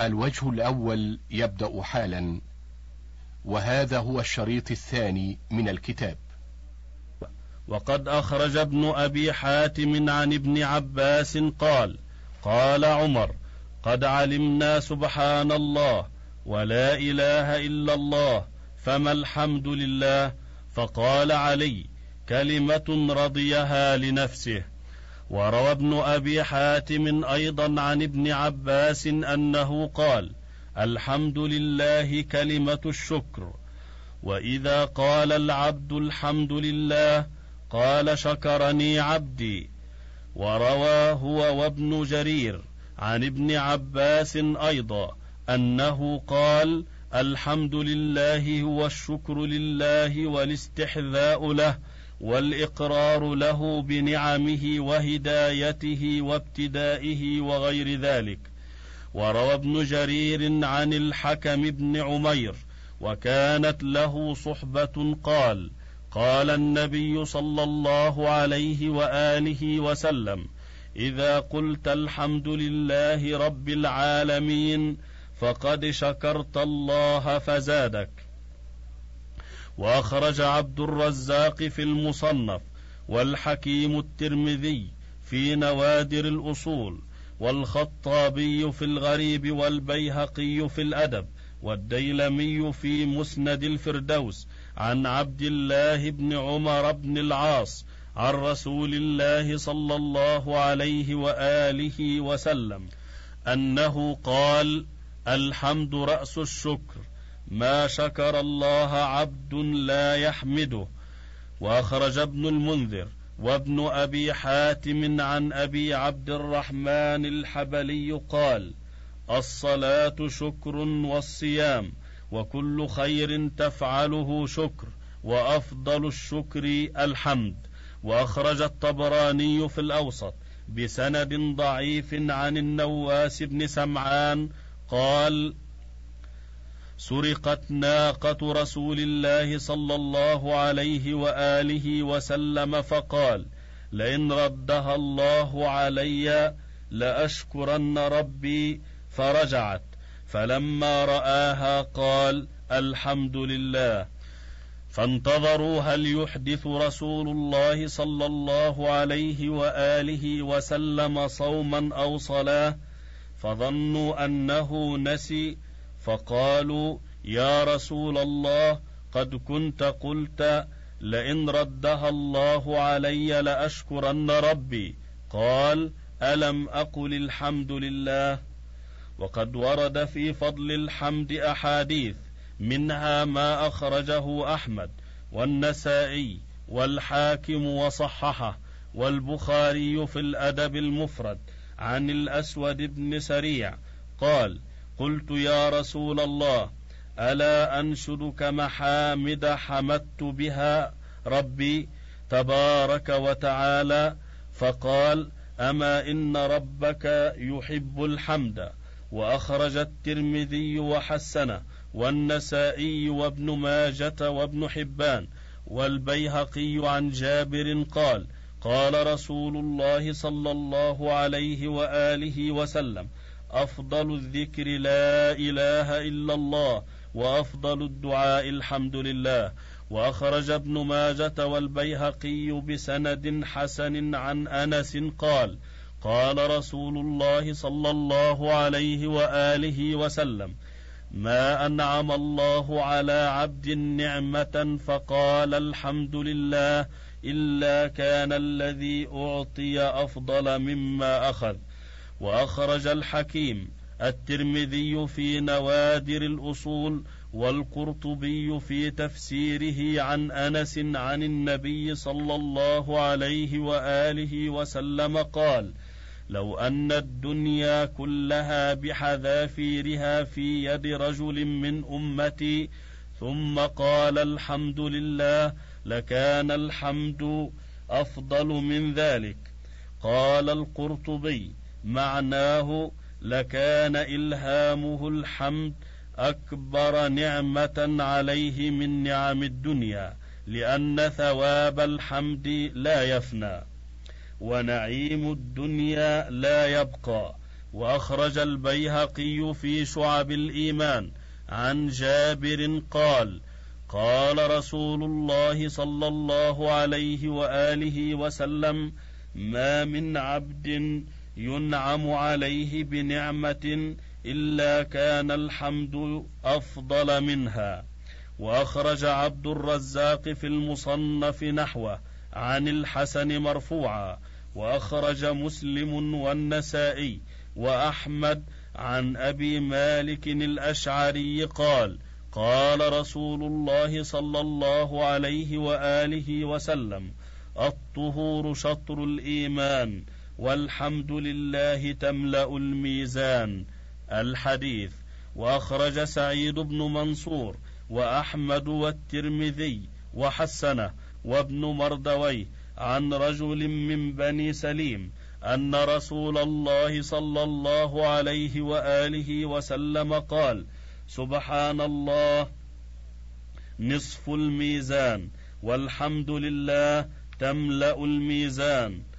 الوجه 0.00 0.50
الأول 0.50 1.20
يبدأ 1.30 1.82
حالا 1.82 2.40
وهذا 3.44 3.98
هو 3.98 4.20
الشريط 4.20 4.70
الثاني 4.70 5.38
من 5.50 5.68
الكتاب. 5.68 6.18
وقد 7.68 8.08
أخرج 8.08 8.56
ابن 8.56 8.84
أبي 8.84 9.32
حاتم 9.32 10.10
عن 10.10 10.32
ابن 10.32 10.62
عباس 10.62 11.38
قال 11.38 11.98
قال 12.42 12.84
عمر 12.84 13.34
قد 13.82 14.04
علمنا 14.04 14.80
سبحان 14.80 15.52
الله 15.52 16.08
ولا 16.46 16.94
إله 16.94 17.66
إلا 17.66 17.94
الله 17.94 18.46
فما 18.76 19.12
الحمد 19.12 19.68
لله؟ 19.68 20.34
فقال 20.72 21.32
علي 21.32 21.86
كلمة 22.28 23.06
رضيها 23.10 23.96
لنفسه. 23.96 24.64
وروى 25.30 25.70
ابن 25.70 25.94
أبي 25.94 26.42
حاتم 26.42 27.24
أيضا 27.24 27.80
عن 27.80 28.02
ابن 28.02 28.30
عباس 28.30 29.06
أنه 29.06 29.86
قال 29.86 30.30
الحمد 30.78 31.38
لله 31.38 32.22
كلمة 32.22 32.80
الشكر. 32.86 33.52
وإذا 34.22 34.84
قال 34.84 35.32
العبد 35.32 35.92
الحمد 35.92 36.52
لله 36.52 37.26
قال 37.70 38.18
شكرني 38.18 38.98
عبدي. 38.98 39.70
وروى 40.34 41.12
هو 41.12 41.62
وابن 41.62 42.02
جرير 42.02 42.60
عن 42.98 43.24
ابن 43.24 43.56
عباس 43.56 44.36
أيضا 44.36 45.16
أنه 45.48 46.22
قال 46.26 46.84
الحمد 47.14 47.74
لله 47.74 48.62
هو 48.62 48.86
الشكر 48.86 49.38
لله 49.38 50.26
والاستحذاء 50.26 51.52
له 51.52 51.78
والإقرار 52.20 53.34
له 53.34 53.82
بنعمه 53.82 54.76
وهدايته 54.78 56.22
وابتدائه 56.22 57.40
وغير 57.40 58.00
ذلك. 58.00 58.38
وروى 59.14 59.54
ابن 59.54 59.84
جرير 59.84 60.64
عن 60.64 60.92
الحكم 60.92 61.62
بن 61.62 61.96
عمير 61.96 62.54
وكانت 63.00 63.82
له 63.82 64.34
صحبة 64.34 65.16
قال 65.24 65.70
قال 66.10 66.50
النبي 66.50 67.24
صلى 67.24 67.62
الله 67.62 68.28
عليه 68.28 68.90
وآله 68.90 69.80
وسلم 69.80 70.48
إذا 70.96 71.40
قلت 71.40 71.88
الحمد 71.88 72.48
لله 72.48 73.38
رب 73.38 73.68
العالمين 73.68 74.96
فقد 75.40 75.90
شكرت 75.90 76.56
الله 76.56 77.38
فزادك. 77.38 78.10
وأخرج 79.80 80.40
عبد 80.40 80.80
الرزاق 80.80 81.62
في 81.62 81.82
المصنف 81.82 82.60
والحكيم 83.08 83.98
الترمذي 83.98 84.90
في 85.22 85.54
نوادر 85.54 86.24
الأصول 86.24 87.00
والخطابي 87.40 88.72
في 88.72 88.84
الغريب 88.84 89.50
والبيهقي 89.50 90.68
في 90.68 90.82
الأدب 90.82 91.26
والديلمي 91.62 92.72
في 92.72 93.06
مسند 93.06 93.62
الفردوس 93.64 94.48
عن 94.76 95.06
عبد 95.06 95.42
الله 95.42 96.10
بن 96.10 96.32
عمر 96.32 96.92
بن 96.92 97.18
العاص 97.18 97.86
عن 98.16 98.34
رسول 98.34 98.94
الله 98.94 99.56
صلى 99.56 99.96
الله 99.96 100.58
عليه 100.58 101.14
وآله 101.14 102.20
وسلم 102.20 102.88
أنه 103.46 104.18
قال 104.24 104.86
الحمد 105.28 105.94
رأس 105.94 106.38
الشكر. 106.38 107.09
ما 107.50 107.86
شكر 107.86 108.40
الله 108.40 108.92
عبد 108.92 109.54
لا 109.54 110.16
يحمده. 110.16 110.86
وأخرج 111.60 112.18
ابن 112.18 112.46
المنذر 112.46 113.08
وابن 113.38 113.86
أبي 113.86 114.32
حاتم 114.32 115.20
عن 115.20 115.52
أبي 115.52 115.94
عبد 115.94 116.30
الرحمن 116.30 117.26
الحبلي 117.26 118.20
قال 118.28 118.74
الصلاة 119.30 120.16
شكر 120.28 120.76
والصيام 120.76 121.92
وكل 122.32 122.88
خير 122.88 123.48
تفعله 123.48 124.46
شكر 124.46 124.88
وأفضل 125.24 126.06
الشكر 126.06 126.64
الحمد. 126.98 127.56
وأخرج 128.02 128.62
الطبراني 128.62 129.68
في 129.68 129.80
الأوسط 129.80 130.34
بسند 130.68 131.34
ضعيف 131.56 132.14
عن 132.14 132.56
النواس 132.56 133.42
بن 133.42 133.66
سمعان 133.66 134.48
قال 134.88 135.54
سرقت 137.00 137.70
ناقة 137.70 138.52
رسول 138.52 139.00
الله 139.00 139.58
صلى 139.58 139.94
الله 139.94 140.54
عليه 140.54 141.14
وآله 141.14 142.02
وسلم 142.02 142.82
فقال: 142.82 143.46
لئن 143.92 144.32
ردها 144.32 144.94
الله 144.94 145.68
علي 145.68 146.54
لأشكرن 146.90 147.98
ربي 147.98 148.80
فرجعت. 149.10 149.82
فلما 150.26 151.04
رآها 151.04 151.82
قال: 151.82 152.48
الحمد 152.72 153.36
لله. 153.36 154.06
فانتظروا 154.90 155.80
هل 155.80 156.06
يحدث 156.06 156.66
رسول 156.66 157.28
الله 157.28 157.86
صلى 157.86 158.26
الله 158.26 158.90
عليه 158.90 159.48
واله 159.48 160.42
وسلم 160.42 161.28
صوما 161.28 161.94
أو 161.94 162.18
صلاه 162.18 162.78
فظنوا 163.38 164.24
انه 164.24 164.98
نسي 164.98 165.69
فقالوا 166.00 166.98
يا 167.24 167.64
رسول 167.64 168.18
الله 168.18 168.80
قد 169.12 169.34
كنت 169.34 169.82
قلت 169.82 170.66
لئن 171.00 171.50
ردها 171.50 172.08
الله 172.08 172.80
علي 172.80 173.42
لأشكرن 173.42 174.30
ربي. 174.30 174.94
قال 175.30 175.92
ألم 176.22 176.68
أقل 176.68 177.14
الحمد 177.14 177.72
لله؟ 177.72 178.38
وقد 179.18 179.56
ورد 179.56 180.04
في 180.04 180.32
فضل 180.32 180.72
الحمد 180.72 181.32
أحاديث 181.32 182.16
منها 182.60 183.24
ما 183.24 183.66
أخرجه 183.66 184.54
أحمد 184.54 184.90
والنسائي 185.32 186.40
والحاكم 186.68 187.66
وصححه 187.66 188.58
والبخاري 188.94 190.06
في 190.06 190.20
الأدب 190.20 190.76
المفرد 190.76 191.38
عن 191.78 192.10
الأسود 192.10 192.76
بن 192.76 193.20
سريع. 193.20 193.74
قال 194.18 194.60
قلت 195.00 195.30
يا 195.30 195.68
رسول 195.68 196.20
الله 196.20 196.70
ألا 197.18 197.80
أنشدك 197.80 198.42
محامد 198.42 199.46
حمدت 199.46 200.22
بها 200.22 200.94
ربي 201.26 201.88
تبارك 202.30 203.08
وتعالى؟ 203.08 204.16
فقال 204.52 205.30
أما 205.60 206.10
إن 206.10 206.36
ربك 206.36 207.34
يحب 207.36 208.04
الحمد؟ 208.04 208.70
وأخرج 209.12 209.76
الترمذي 209.76 210.78
وحسنه 210.78 211.62
والنسائي 211.94 213.08
وابن 213.08 213.50
ماجه 213.50 214.30
وابن 214.30 214.68
حبان 214.68 215.28
والبيهقي 215.66 216.80
عن 216.82 217.10
جابر 217.10 217.82
قال 217.82 218.26
قال 218.60 219.06
رسول 219.06 219.56
الله 219.56 220.12
صلى 220.12 220.50
الله 220.50 221.12
عليه 221.12 221.68
وآله 221.68 222.52
وسلم 222.52 223.08
أفضل 223.50 224.14
الذكر 224.14 224.64
لا 224.64 225.32
إله 225.32 226.08
إلا 226.08 226.34
الله 226.34 226.82
وأفضل 227.14 227.82
الدعاء 227.82 228.48
الحمد 228.48 228.96
لله. 228.96 229.52
وأخرج 229.90 230.50
ابن 230.50 230.86
ماجة 230.86 231.46
والبيهقي 231.46 232.60
بسند 232.60 233.44
حسن 233.44 234.14
عن 234.14 234.48
أنس 234.48 234.96
قال 235.18 235.58
قال 236.02 236.50
رسول 236.50 236.98
الله 236.98 237.52
صلى 237.52 237.90
الله 237.90 238.52
عليه 238.52 239.06
وآله 239.06 239.94
وسلم 239.94 240.54
ما 241.10 241.66
أنعم 241.66 242.12
الله 242.12 242.84
على 242.84 243.12
عبد 243.12 243.68
نعمة 243.68 244.78
فقال 244.86 245.54
الحمد 245.54 246.16
لله 246.16 246.86
إلا 247.24 247.88
كان 247.88 248.32
الذي 248.32 249.08
أعطي 249.12 249.80
أفضل 249.80 250.58
مما 250.58 251.30
أخذ. 251.30 251.56
وأخرج 252.20 252.86
الحكيم 252.86 253.70
الترمذي 254.02 255.06
في 255.06 255.40
نوادر 255.40 256.22
الأصول 256.22 257.04
والقرطبي 257.32 258.60
في 258.60 258.90
تفسيره 258.90 260.02
عن 260.02 260.30
أنس 260.30 260.78
عن 260.78 261.22
النبي 261.22 261.94
صلى 261.94 262.34
الله 262.34 263.00
عليه 263.00 263.58
وآله 263.58 264.50
وسلم 264.50 265.16
قال 265.18 265.74
لو 266.28 266.58
أن 266.58 266.92
الدنيا 266.92 267.84
كلها 267.84 268.74
بحذافيرها 268.74 270.24
في 270.24 270.64
يد 270.64 270.86
رجل 270.86 271.44
من 271.44 271.84
أمتي 271.84 272.70
ثم 273.20 273.58
قال 273.58 274.18
الحمد 274.18 274.80
لله 274.80 275.52
لكان 275.84 276.50
الحمد 276.50 277.52
أفضل 277.90 278.46
من 278.46 278.94
ذلك. 278.94 279.36
قال 280.02 280.50
القرطبي 280.50 281.59
معناه 281.84 282.90
لكان 283.22 283.96
إلهامه 283.96 285.08
الحمد 285.08 285.74
أكبر 286.18 287.08
نعمة 287.08 287.96
عليه 288.00 288.70
من 288.70 289.02
نعم 289.02 289.42
الدنيا 289.42 290.16
لأن 290.46 291.08
ثواب 291.08 291.80
الحمد 291.80 292.70
لا 292.74 293.02
يفنى 293.02 293.60
ونعيم 294.40 295.32
الدنيا 295.32 296.30
لا 296.30 296.80
يبقى 296.80 297.36
وأخرج 297.72 298.38
البيهقي 298.38 299.54
في 299.54 299.84
شعب 299.84 300.30
الإيمان 300.30 301.10
عن 301.48 301.88
جابر 301.88 302.82
قال 302.90 303.40
قال 303.88 304.50
رسول 304.50 305.04
الله 305.04 305.68
صلى 305.68 306.08
الله 306.08 306.70
عليه 306.72 307.28
وآله 307.28 308.14
وسلم 308.14 308.92
ما 309.34 309.84
من 309.84 310.16
عبد 310.16 311.04
ينعم 311.36 312.10
عليه 312.10 312.84
بنعمة 312.84 313.94
إلا 314.26 314.82
كان 314.82 315.30
الحمد 315.30 316.24
أفضل 316.44 317.20
منها. 317.20 317.84
وأخرج 318.38 319.04
عبد 319.04 319.46
الرزاق 319.46 320.28
في 320.28 320.46
المصنف 320.46 321.42
نحوه 321.42 322.00
عن 322.32 322.68
الحسن 322.68 323.38
مرفوعا. 323.38 324.18
وأخرج 324.54 325.24
مسلم 325.24 326.14
والنسائي 326.14 327.20
وأحمد 327.56 328.44
عن 328.76 329.16
أبي 329.16 329.60
مالك 329.60 330.28
الأشعري 330.28 331.44
قال 331.44 331.98
قال 332.32 332.92
رسول 332.92 333.42
الله 333.42 334.02
صلى 334.02 334.40
الله 334.40 335.04
عليه 335.04 335.58
وآله 335.58 336.44
وسلم 336.44 337.12
الطهور 337.60 338.54
شطر 338.54 339.04
الإيمان 339.04 340.04
والحمد 340.40 341.12
لله 341.12 341.92
تملأ 341.92 342.56
الميزان 342.56 343.64
الحديث. 344.12 344.92
وأخرج 345.36 346.04
سعيد 346.04 346.54
بن 346.54 346.78
منصور 346.78 347.56
وأحمد 347.90 348.68
والترمذي 348.68 349.88
وحسنه 350.14 350.90
وابن 351.24 351.60
مردويه 351.60 352.46
عن 352.78 353.12
رجل 353.12 353.68
من 353.68 354.12
بني 354.12 354.52
سليم 354.52 355.12
أن 355.44 355.74
رسول 355.74 356.38
الله 356.38 357.02
صلى 357.02 357.42
الله 357.42 358.06
عليه 358.06 358.60
وآله 358.60 359.46
وسلم 359.46 360.14
قال 360.14 360.66
سبحان 361.08 361.80
الله 361.80 362.48
نصف 363.80 364.30
الميزان 364.30 365.28
والحمد 365.62 366.30
لله 366.30 367.08
تملأ 367.38 368.04
الميزان. 368.04 369.09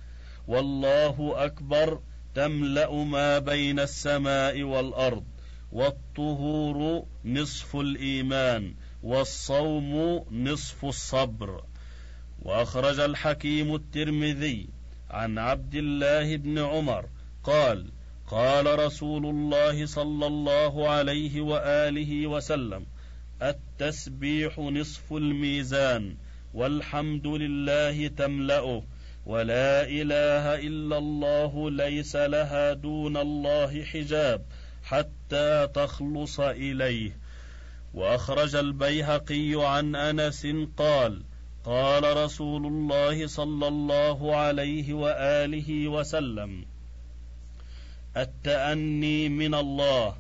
والله 0.48 1.34
أكبر 1.46 2.00
تملأ 2.36 3.04
ما 3.04 3.40
بين 3.40 3.80
السماء 3.80 4.64
والأرض 4.64 5.24
والطهور 5.72 7.06
نصف 7.26 7.76
الإيمان 7.76 8.74
والصوم 9.04 10.26
نصف 10.32 10.86
الصبر. 10.86 11.64
وأخرج 12.42 13.00
الحكيم 13.00 13.76
الترمذي 13.76 14.70
عن 15.10 15.38
عبد 15.38 15.76
الله 15.76 16.36
بن 16.36 16.60
عمر 16.60 17.06
قال 17.44 17.92
قال 18.28 18.80
رسول 18.80 19.26
الله 19.26 19.86
صلى 19.86 20.28
الله 20.28 20.90
عليه 20.90 21.42
وآله 21.42 22.28
وسلم 22.28 22.86
التسبيح 23.42 24.60
نصف 24.60 25.14
الميزان 25.14 26.16
والحمد 26.54 27.28
لله 27.28 28.08
تملأه. 28.08 28.84
ولا 29.26 29.84
اله 29.84 30.56
الا 30.56 30.98
الله 30.98 31.72
ليس 31.72 32.16
لها 32.16 32.74
دون 32.74 33.18
الله 33.18 33.84
حجاب 33.84 34.46
حتى 34.84 35.68
تخلص 35.74 36.40
اليه. 36.40 37.18
واخرج 37.94 38.56
البيهقي 38.56 39.54
عن 39.56 39.96
انس 39.96 40.48
قال 40.78 41.24
قال 41.66 42.18
رسول 42.18 42.66
الله 42.66 43.28
صلى 43.28 43.68
الله 43.68 44.36
عليه 44.36 44.94
واله 44.94 45.88
وسلم 45.88 46.66
التاني 48.18 49.30
من 49.30 49.56
الله 49.56 50.16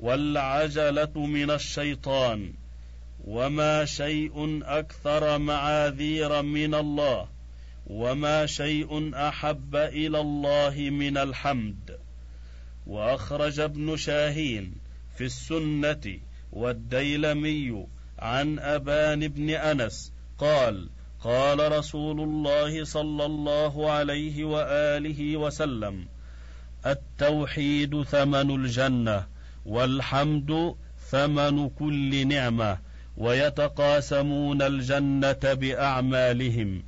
والعجله 0.00 1.12
من 1.26 1.50
الشيطان 1.50 2.52
وما 3.24 3.84
شيء 3.84 4.60
أكثر 4.64 5.38
معاذير 5.38 6.42
من 6.42 6.74
الله. 6.74 7.28
وما 7.86 8.46
شيء 8.46 9.14
احب 9.14 9.76
إلى 9.76 10.20
الله 10.20 10.90
من 10.90 11.18
الحمد 11.18 11.98
واخرج 12.86 13.60
ابن 13.60 13.96
شاهين 13.96 14.74
في 15.16 15.24
السنة 15.24 16.18
والديلمي 16.52 17.86
عن 18.18 18.58
ابان 18.58 19.28
بن 19.28 19.50
انس 19.50 20.12
قال 20.38 20.88
قال 21.20 21.72
رسول 21.72 22.20
الله 22.20 22.84
صلى 22.84 23.24
الله 23.24 23.90
عليه 23.90 24.44
واله 24.44 25.36
وسلم 25.36 26.06
التوحيد 26.86 28.02
ثمن 28.02 28.50
الجنه 28.50 29.26
والحمد 29.66 30.74
ثمن 31.10 31.68
كل 31.68 32.28
نعمه 32.28 32.78
ويتقاسمون 33.16 34.62
الجنه 34.62 35.54
باعمالهم 35.54 36.82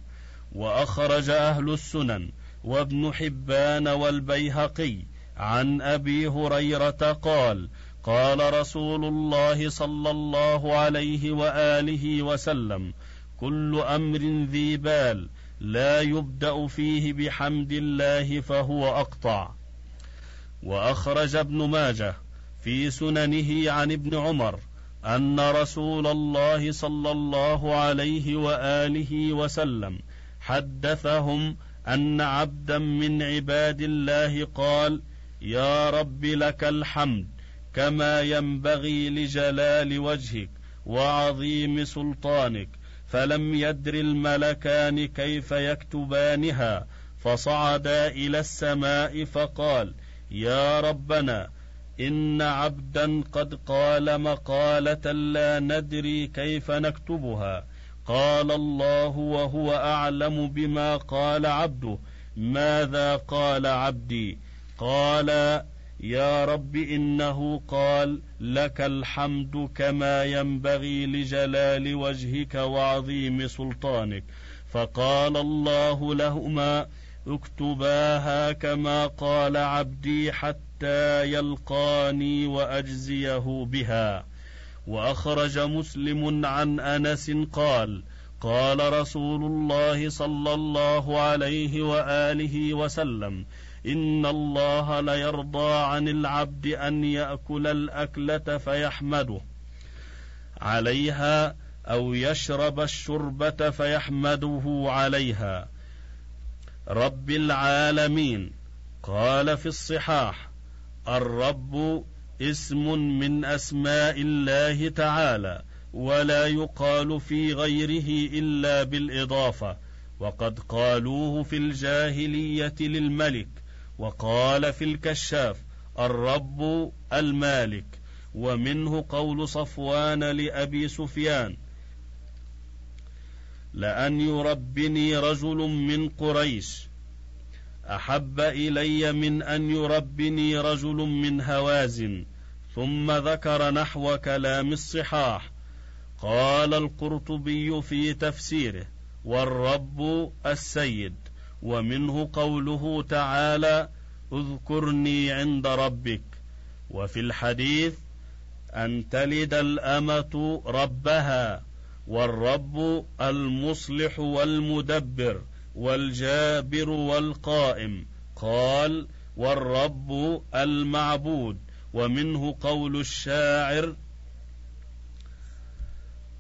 وأخرج 0.55 1.31
أهل 1.31 1.73
السنن 1.73 2.33
وابن 2.65 3.15
حبان 3.15 3.89
والبيهقي 3.89 4.99
عن 5.37 5.83
أبي 5.83 6.29
هريرة 6.29 7.13
قال 7.13 7.69
قال 8.03 8.61
رسول 8.61 9.05
الله 9.05 9.69
صلى 9.69 10.11
الله 10.11 10.77
عليه 10.77 11.33
وآله 11.33 12.23
وسلم 12.23 12.95
كل 13.37 13.83
أمر 13.89 14.47
ذي 14.51 14.77
بال 14.77 15.29
لا 15.61 16.01
يبدأ 16.01 16.67
فيه 16.67 17.13
بحمد 17.13 17.73
الله 17.73 18.41
فهو 18.41 18.89
أقطع. 18.89 19.51
وأخرج 20.63 21.37
ابن 21.37 21.69
ماجه 21.69 22.17
في 22.61 22.91
سننه 22.91 23.71
عن 23.71 23.93
ابن 23.93 24.17
عمر 24.17 24.61
أن 25.05 25.41
رسول 25.41 26.07
الله 26.07 26.73
صلى 26.73 27.11
الله 27.11 27.75
عليه 27.75 28.37
وآله 28.37 29.33
وسلم 29.33 29.99
حدثهم 30.45 31.57
أن 31.89 32.21
عبدا 32.21 32.79
من 32.79 33.23
عباد 33.23 33.81
الله 33.81 34.45
قال 34.45 35.03
يا 35.41 35.91
رب 35.91 36.25
لك 36.25 36.65
الحمد 36.65 37.29
كما 37.75 38.21
ينبغي 38.21 39.11
لجلال 39.11 39.99
وجهك 39.99 40.51
وعظيم 40.87 41.85
سلطانك 41.85 42.69
فلم 43.07 43.55
يدر 43.55 43.95
الملكان 43.95 45.07
كيف 45.07 45.53
يكتبانها 45.53 46.87
فصعدا 47.19 48.07
إلى 48.07 48.39
السماء 48.41 49.25
فقال 49.25 49.95
يا 50.31 50.81
ربنا 50.81 51.49
إن 52.01 52.43
عبدا 52.43 53.21
قد 53.33 53.55
قال 53.55 54.21
مقالة 54.21 55.13
لا 55.13 55.61
ندري 55.61 56.27
كيف 56.27 56.71
نكتبها 56.71 57.67
قال 58.07 58.53
الله 58.53 59.17
وهو 59.17 59.75
أعلم 59.75 60.49
بما 60.49 60.97
قال 60.97 61.47
عبده. 61.47 61.99
ماذا 62.37 63.17
قال 63.17 63.67
عبدي؟ 63.67 64.39
قال 64.79 65.29
يا 66.01 66.45
رب 66.45 66.77
إنه 66.77 67.63
قال 67.69 68.21
لك 68.41 68.81
الحمد 68.81 69.69
كما 69.75 70.25
ينبغي 70.25 71.07
لجلال 71.07 71.95
وجهك 71.95 72.55
وعظيم 72.55 73.47
سلطانك. 73.47 74.25
فقال 74.71 75.37
الله 75.37 76.15
لهما 76.15 76.87
اكتباها 77.27 78.53
كما 78.53 79.07
قال 79.07 79.57
عبدي 79.57 80.33
حتى 80.33 81.33
يلقاني 81.33 82.47
وأجزيه 82.47 83.67
بها. 83.71 84.34
وأخرج 84.87 85.59
مسلم 85.59 86.47
عن 86.47 86.81
أنس 86.81 87.31
قال 87.53 88.03
قال 88.41 88.93
رسول 89.01 89.45
الله 89.45 90.09
صلى 90.09 90.55
الله 90.55 91.21
عليه 91.21 91.83
وآله 91.83 92.75
وسلم 92.75 93.47
إن 93.87 94.27
الله 94.27 95.01
ليرضى 95.01 95.73
عن 95.73 96.09
العبد 96.09 96.67
أن 96.67 97.05
يأكل 97.05 97.67
الأكلة 97.67 98.59
فيحمده 98.59 99.41
عليها 100.61 101.57
أو 101.87 102.15
يشرب 102.15 102.81
الشربة 102.81 103.71
فيحمده 103.71 104.85
عليها. 104.87 105.69
رب 106.89 107.31
العالمين. 107.31 108.53
قال 109.03 109.57
في 109.57 109.67
الصحاح 109.67 110.49
الرب 111.09 112.05
اسم 112.41 112.99
من 113.19 113.45
أسماء 113.45 114.21
الله 114.21 114.89
تعالى 114.89 115.63
ولا 115.93 116.47
يقال 116.47 117.21
في 117.21 117.53
غيره 117.53 118.39
إلا 118.39 118.83
بالإضافة. 118.83 119.77
وقد 120.21 120.59
قالوه 120.59 121.43
في 121.43 121.57
الجاهلية 121.57 122.75
للملك 122.81 123.49
وقال 123.99 124.73
في 124.73 124.85
الكشاف 124.85 125.57
الرب 125.99 126.93
المالك. 127.13 128.05
ومنه 128.35 129.05
قول 129.09 129.49
صفوان 129.49 130.25
لأبي 130.25 130.89
سفيان 130.89 131.57
لأن 133.75 134.21
يربني 134.21 135.17
رجل 135.17 135.57
من 135.57 136.09
قريش 136.09 136.89
أحب 137.87 138.41
إلي 138.41 139.13
من 139.13 139.43
أن 139.43 139.71
يربني 139.71 140.59
رجل 140.59 140.97
من 140.97 141.41
هوازن 141.41 142.25
ثم 142.75 143.11
ذكر 143.11 143.71
نحو 143.71 144.19
كلام 144.19 144.73
الصحاح 144.73 145.51
قال 146.19 146.75
القرطبي 146.75 147.83
في 147.83 148.15
تفسيره 148.15 148.87
والرب 149.25 150.31
السيد 150.47 151.15
ومنه 151.63 152.31
قوله 152.33 153.03
تعالى 153.09 153.89
اذكرني 154.33 155.33
عند 155.33 155.67
ربك. 155.67 156.23
وفي 156.91 157.21
الحديث 157.21 157.95
أن 158.75 159.09
تلد 159.11 159.55
الأمة 159.55 160.63
ربها 160.67 161.63
والرب 162.07 163.07
المصلح 163.21 164.19
والمدبر. 164.19 165.41
والجابر 165.75 166.91
والقائم 166.91 168.07
قال 168.37 169.09
والرب 169.37 170.43
المعبود. 170.55 171.59
ومنه 171.93 172.57
قول 172.61 173.01
الشاعر 173.01 173.97